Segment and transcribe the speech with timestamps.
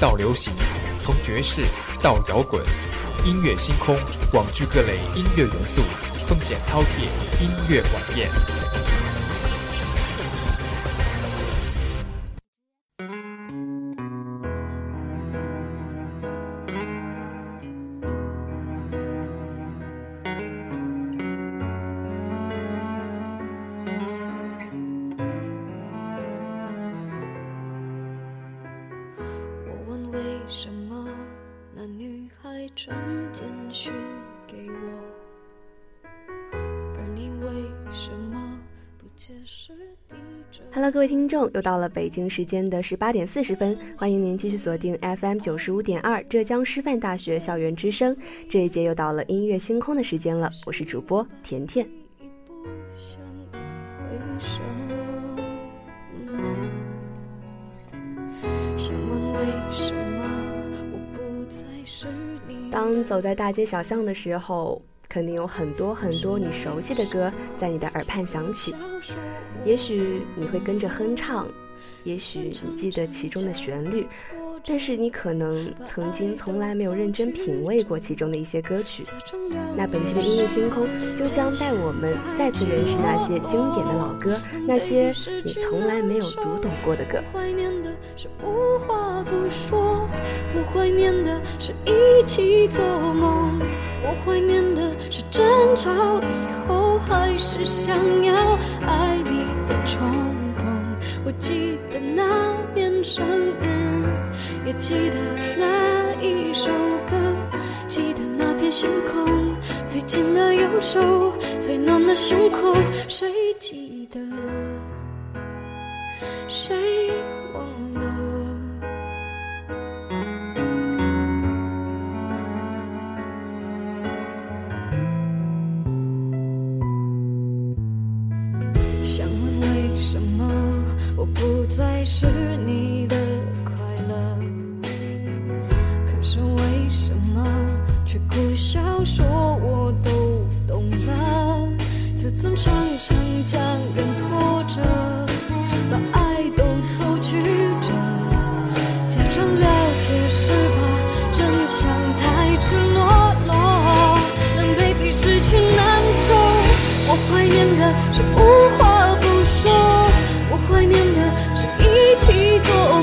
[0.00, 0.52] 到流行，
[1.00, 1.62] 从爵士
[2.00, 2.62] 到摇滚，
[3.24, 3.94] 音乐星空，
[4.32, 5.82] 网聚各类音乐元素，
[6.26, 8.67] 奉献饕餮音乐晚宴。
[40.70, 48.14] Hello，各位听众，又到了北京时间的十八点四十分，欢迎您继续锁定 FM 九十五点二浙江师范大学校园之声。
[48.50, 51.88] 这一节又到了音乐星空的时间了，我是主播甜甜。
[62.70, 64.80] 当走在大街小巷的时候。
[65.08, 68.74] 肯定有很多很多你熟悉的歌在你的耳畔响起，
[69.64, 71.48] 也许你会跟着哼唱，
[72.04, 74.06] 也许你记得其中的旋律。
[74.68, 79.02] 但是你可能曾经从来没有认真品味过其中的一些歌曲
[79.74, 85.10] 那本期的音乐星空就将带我们再次认识那些经典的老歌那些
[85.42, 90.06] 你从来没有读懂过的歌怀念的是无话不说
[90.54, 93.58] 我怀念的是一起做梦
[94.02, 95.90] 我怀念的是争吵
[96.20, 100.02] 以后还是想要爱你的冲
[100.58, 100.66] 动
[101.24, 103.24] 我记得那年生
[103.62, 103.77] 日
[104.68, 105.16] 也记得
[105.56, 106.68] 那一首
[107.08, 107.16] 歌，
[107.88, 109.56] 记得那片星空，
[109.86, 112.76] 最紧的右手，最暖的胸口，
[113.08, 113.26] 谁
[113.58, 114.20] 记得？
[116.48, 116.76] 谁
[117.54, 118.16] 忘了？
[129.02, 130.46] 想问为什么
[131.16, 132.26] 我不再是
[132.66, 133.27] 你的？
[138.40, 139.24] 苦笑说，
[139.64, 140.10] 我都
[140.64, 141.68] 懂了。
[142.16, 143.60] 自尊常常将
[143.96, 144.80] 人拖着，
[145.90, 146.62] 把爱都
[146.96, 147.34] 走曲
[147.82, 147.88] 折，
[149.08, 149.66] 假装了
[149.98, 150.76] 解是吧？
[151.32, 151.88] 真相
[152.20, 153.02] 太赤裸
[153.48, 153.54] 裸，
[154.56, 156.32] 狼狈比失去难受。
[157.10, 159.72] 我怀念的是无话不说，
[160.50, 162.97] 我怀念的是一起做。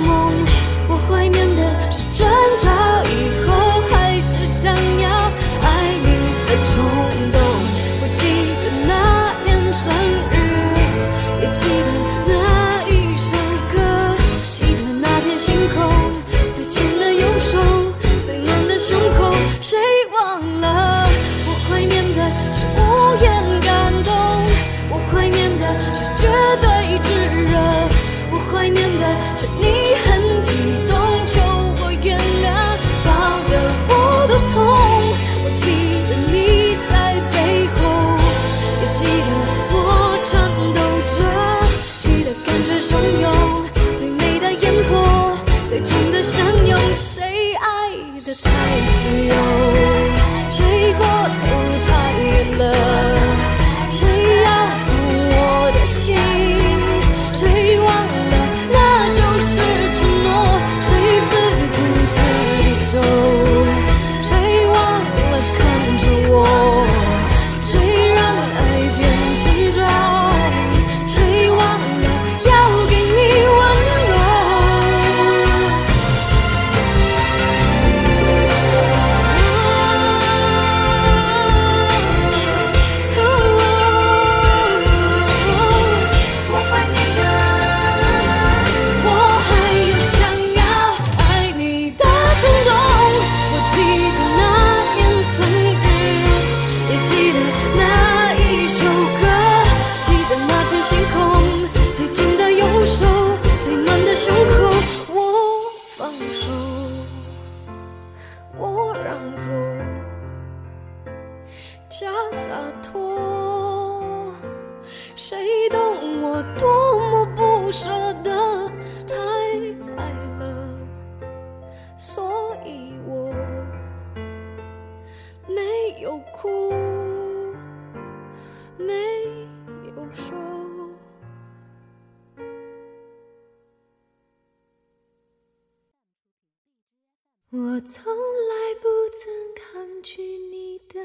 [137.75, 141.01] 我从来不曾抗拒你的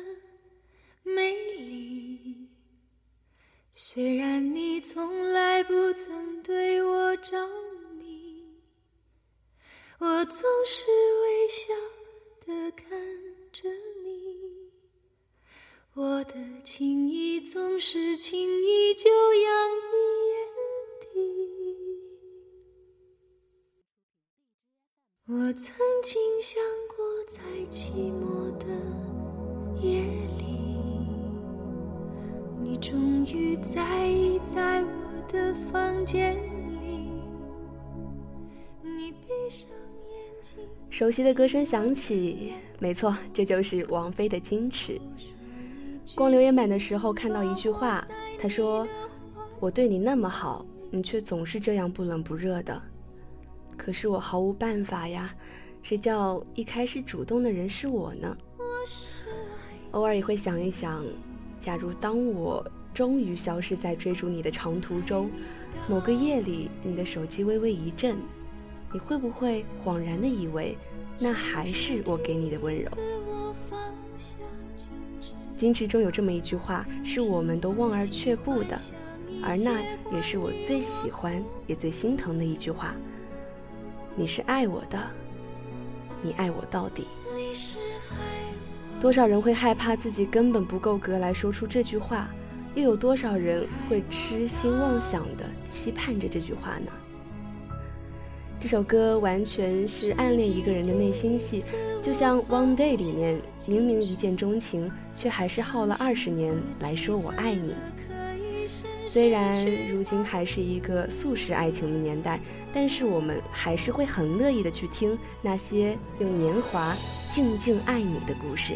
[1.02, 2.48] 魅力，
[3.72, 7.36] 虽然你从来不曾对我着
[7.98, 8.44] 迷，
[9.98, 10.86] 我总是
[11.24, 11.74] 微笑
[12.46, 12.86] 的看
[13.50, 13.68] 着
[14.04, 14.70] 你，
[15.94, 18.59] 我的情意总是轻。
[40.88, 44.94] 熟悉的歌声响起，没错，这就是王菲的《矜持》。
[46.14, 48.06] 逛留言板的时候看到一句话，
[48.40, 48.88] 他说
[49.60, 52.80] ：“我对你那么好，你却总是这样不冷不热的，
[53.76, 55.34] 可是我毫无办法呀，
[55.82, 58.34] 谁叫一开始主动的人是我呢？”
[59.92, 61.04] 偶尔也会想一想，
[61.58, 65.30] 假如当我终于消失在追逐你的长途中。
[65.88, 68.16] 某个夜里，你的手机微微一震，
[68.92, 70.76] 你会不会恍然的以为，
[71.18, 72.90] 那还是我给你的温柔？
[75.62, 78.78] 《矜持》中有这么一句话，是我们都望而却步的，
[79.42, 79.80] 而那
[80.14, 82.94] 也是我最喜欢也最心疼的一句话
[84.16, 84.98] ：“你是爱我的，
[86.22, 87.06] 你爱我到底。”
[89.02, 92.30] 多少人会害怕自己根本不够格来说出这句话？
[92.76, 96.92] 又有多少人会痴心妄想的期盼着这句话呢？
[98.60, 101.64] 这首歌完全是暗恋一个人的内心戏，
[102.02, 107.74] 就像《One Day》里面，明明一见钟情，却还是耗了二十年来说“我爱你”。
[109.08, 112.38] 虽然如今还是一个速食爱情的年代，
[112.72, 116.94] 但是我们还是会很乐意的去听那些用年华
[117.32, 118.74] 静静爱你的故事。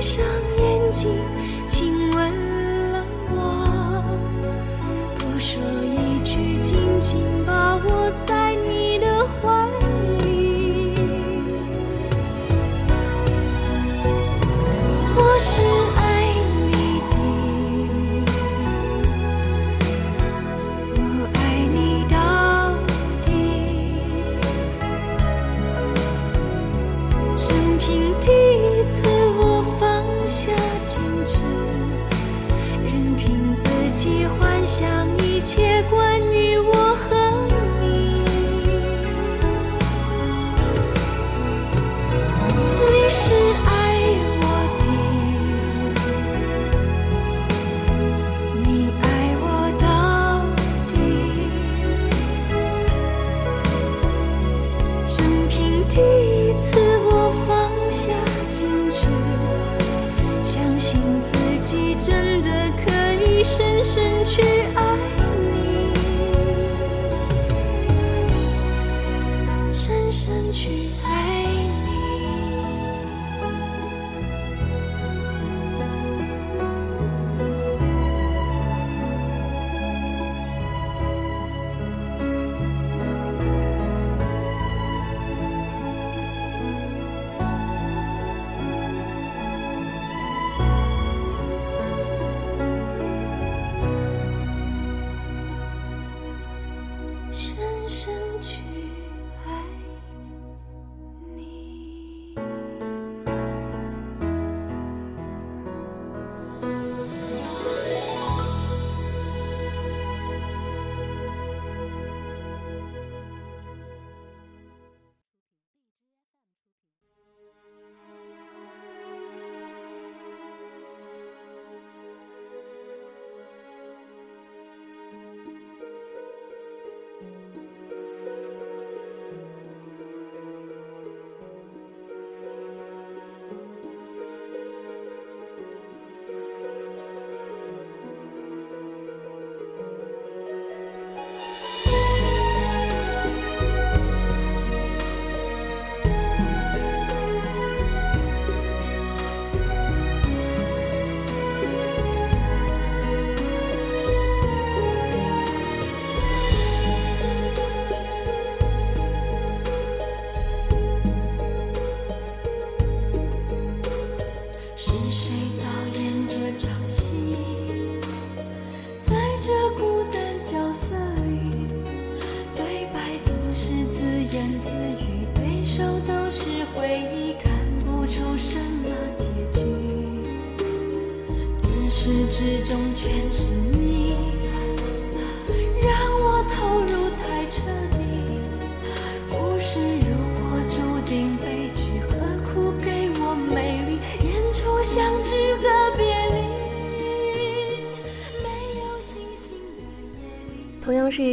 [0.00, 0.24] 闭上
[0.56, 1.39] 眼睛。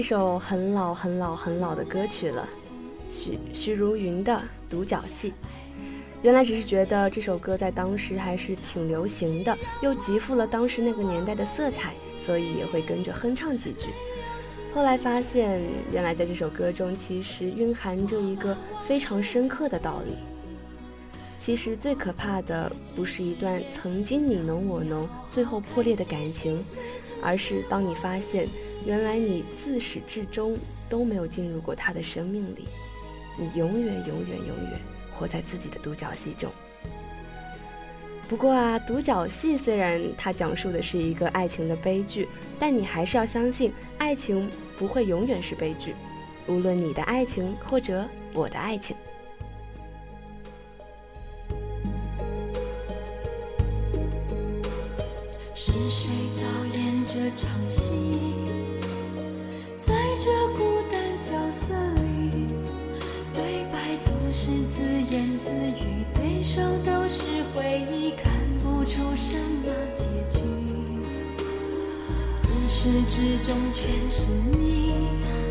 [0.07, 2.47] 首很老很老很老的歌曲了，
[3.11, 4.31] 徐徐如云的
[4.71, 5.31] 《独角戏》。
[6.21, 11.93] 原来只是觉得这首歌在当时还是挺流行的，又极富了当时那个年代的色彩，
[12.25, 13.87] 所以也会跟着哼唱几句。
[14.73, 15.61] 后来发现，
[15.91, 20.13] 原来在这首歌中其实蕴含着一个非常深刻的道理。
[21.37, 26.63] 其实最可怕的不是一段曾经你侬我侬最后破裂的感情，
[27.21, 28.47] 而是当你发现。
[28.87, 32.65] 原来你自始至终都没有进入过他的生命里，
[33.37, 34.79] 你永远永远永远
[35.13, 36.49] 活在自己的独角戏中。
[38.29, 45.93] 不过啊，独角戏虽然它讲述的是一个爱情的悲剧，但你还是要相信，爱情不会永远是悲剧，
[46.47, 48.95] 无论你的爱情或者我的爱情。
[55.53, 56.09] 是谁
[56.41, 58.16] 导演这场戏？
[60.29, 62.47] 这孤单角色里，
[63.33, 67.21] 对白总是自言自语，对手都是
[67.55, 68.29] 回忆，看
[68.61, 70.39] 不出什么结局。
[72.41, 75.46] 自始至终全是你。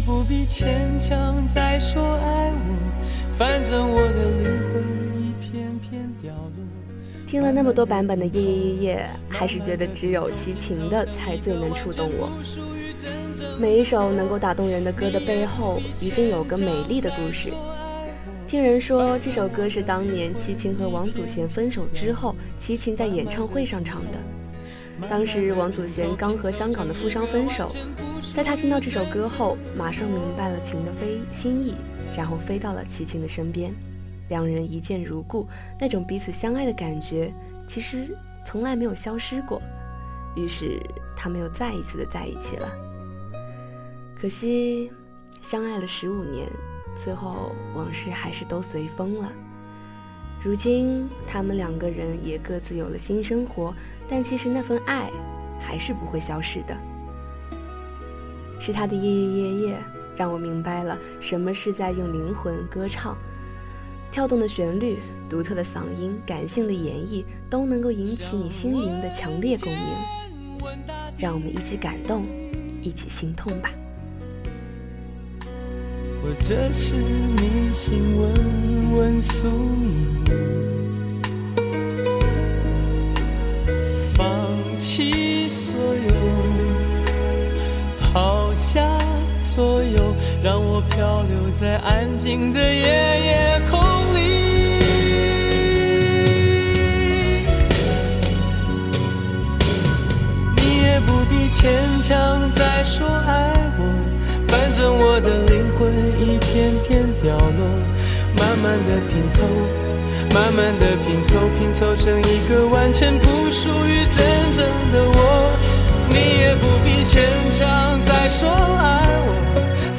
[0.00, 2.76] 不必牵强再说爱我，
[3.30, 6.50] 我反正的灵魂片片落。
[7.26, 12.30] 听了那么多版本的《夜夜夜》，还是觉得只有齐秦的才最能触动我。
[13.58, 17.52] 每一首能够打动人的歌的背后，一定有个美丽的故事。
[18.48, 24.18] 听人说，这首歌是当年齐秦和王祖贤分手之后，齐秦在演唱会上唱的。
[25.08, 27.70] 当时王祖贤刚和香港的富商分手。
[28.32, 31.74] 在他听到这首歌后，马上明白了琴的飞心意，
[32.16, 33.72] 然后飞到了齐秦的身边，
[34.28, 35.46] 两人一见如故，
[35.78, 37.32] 那种彼此相爱的感觉
[37.66, 39.60] 其实从来没有消失过。
[40.34, 40.80] 于是
[41.16, 42.72] 他们又再一次的在一起了。
[44.20, 44.90] 可惜，
[45.42, 46.48] 相爱了十五年，
[46.96, 49.30] 最后往事还是都随风了。
[50.42, 53.72] 如今他们两个人也各自有了新生活，
[54.08, 55.08] 但其实那份爱
[55.60, 56.76] 还是不会消失的。
[58.64, 59.76] 是他的夜夜夜夜，
[60.16, 63.14] 让我明白了什么是在用灵魂歌唱，
[64.10, 70.64] 跳动的旋律、独特的嗓音、感性的演绎，都能够引起你心灵的强烈共鸣。
[71.18, 72.24] 让我们一起感动，
[72.80, 73.68] 一起心痛吧。
[76.22, 79.46] 我这是迷信，问问宿
[79.76, 80.06] 命，
[84.16, 86.53] 放弃所有。
[89.54, 89.98] 所有
[90.42, 94.20] 让我漂流在安静的夜夜空里。
[100.56, 105.88] 你也不必牵强再说爱我，反正我的灵魂
[106.20, 107.68] 一片片凋落，
[108.36, 109.42] 慢慢的拼凑，
[110.34, 115.58] 慢慢的拼凑，拼凑成一个完全不属于真正的我。
[116.08, 118.73] 你也不必牵强再说。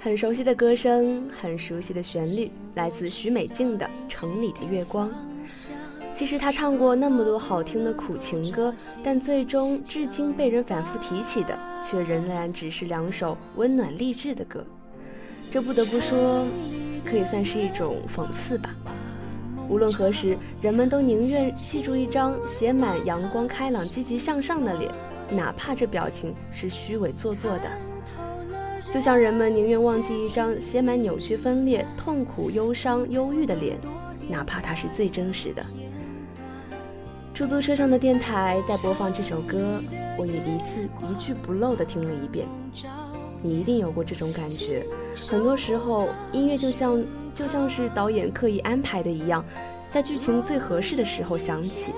[0.00, 5.10] 很熟悉的歌声，很熟悉的旋律，来自许美静的《城里的月光》。
[6.14, 14.64] 其实她唱过那么多好听的苦情歌，但最终至今被人反复提起的，却仍然只是两首温暖励志的歌。
[15.50, 16.46] 这不得不说，
[17.04, 18.72] 可以算是一种讽刺吧。
[19.68, 24.90] 无论何时，人们都宁愿记住一张写满阳光、开朗、积极向上的脸，
[25.28, 27.87] 哪怕这表情是虚伪做作的。
[28.90, 33.76] 就像人们宁愿忘记一张写满扭曲、分裂、痛苦、忧伤、忧郁的脸，
[34.30, 35.62] 哪怕它是最真实的。
[37.34, 39.82] 出租车上的电台在播放这首歌，
[40.18, 42.46] 我也一字一句不漏地听了一遍。
[43.42, 44.84] 你一定有过这种感觉，
[45.28, 49.44] 很多时候音乐就像就像是导演刻意安排的一样，
[49.90, 51.92] 在剧情最合适的时候响起。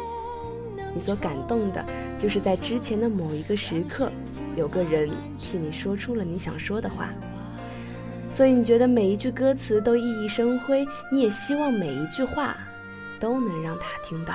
[0.93, 1.83] 你所感动的，
[2.19, 4.11] 就是在之前的某一个时刻。
[4.61, 7.09] 有个人替你说出了你想说的话，
[8.35, 12.55] 所以你觉得每一句歌词都熠熠生辉，你也希望每一句话
[13.19, 14.35] 都能让他听到。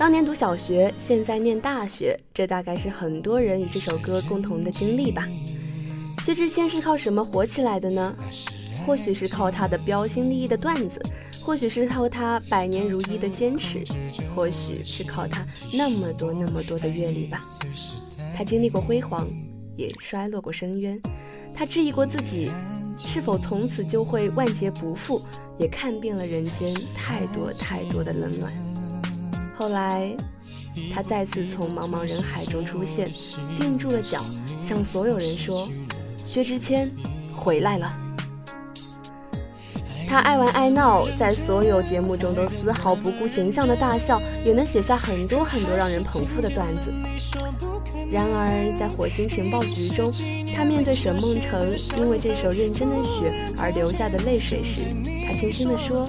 [0.00, 5.28] 当年读小学，现在念大学，这大概是很多人与这首歌共同的经历吧。
[6.24, 8.16] 薛之谦是靠什么火起来的呢？
[8.86, 11.02] 或许是靠他的标新立异的段子，
[11.44, 13.80] 或许是靠他百年如一的坚持，
[14.34, 17.42] 或许是靠他那么多那么多的阅历吧。
[18.34, 19.28] 他经历过辉煌，
[19.76, 20.96] 也衰落过深渊；
[21.54, 22.50] 他质疑过自己
[22.96, 25.20] 是否从此就会万劫不复，
[25.58, 28.50] 也看遍了人间太多太多的冷暖。
[29.60, 30.16] 后来，
[30.94, 33.10] 他再次从茫茫人海中出现，
[33.60, 34.18] 定住了脚，
[34.62, 35.68] 向所有人说
[36.24, 36.90] ：“薛之谦
[37.36, 37.94] 回来了。”
[40.08, 46.82] 他爱玩爱闹，在所有节目中都丝毫不顾形象的大笑，也能写下很多很多让人捧腹的段子。
[48.10, 50.10] 然而，在《火星情报局》中，
[50.56, 54.80] 他面对沈梦辰因为这首认真的雪而流下的泪水时，
[55.26, 56.08] 他轻轻地说。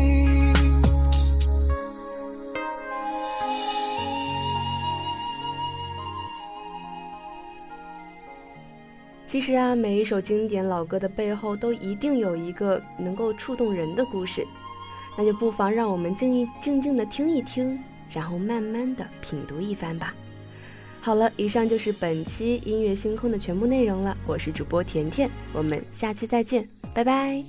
[9.31, 14.45] 其实啊，每一首经典老歌的背后都一定有一个能够触动人的故事，
[15.17, 17.79] 那就不妨让我们静一静静的听一听，
[18.11, 20.13] 然后慢慢的品读一番吧。
[20.99, 24.17] 好了，以上就是本期音乐星空的全部内容了。
[24.27, 27.41] 我是主播甜甜，我们下期再见，拜拜。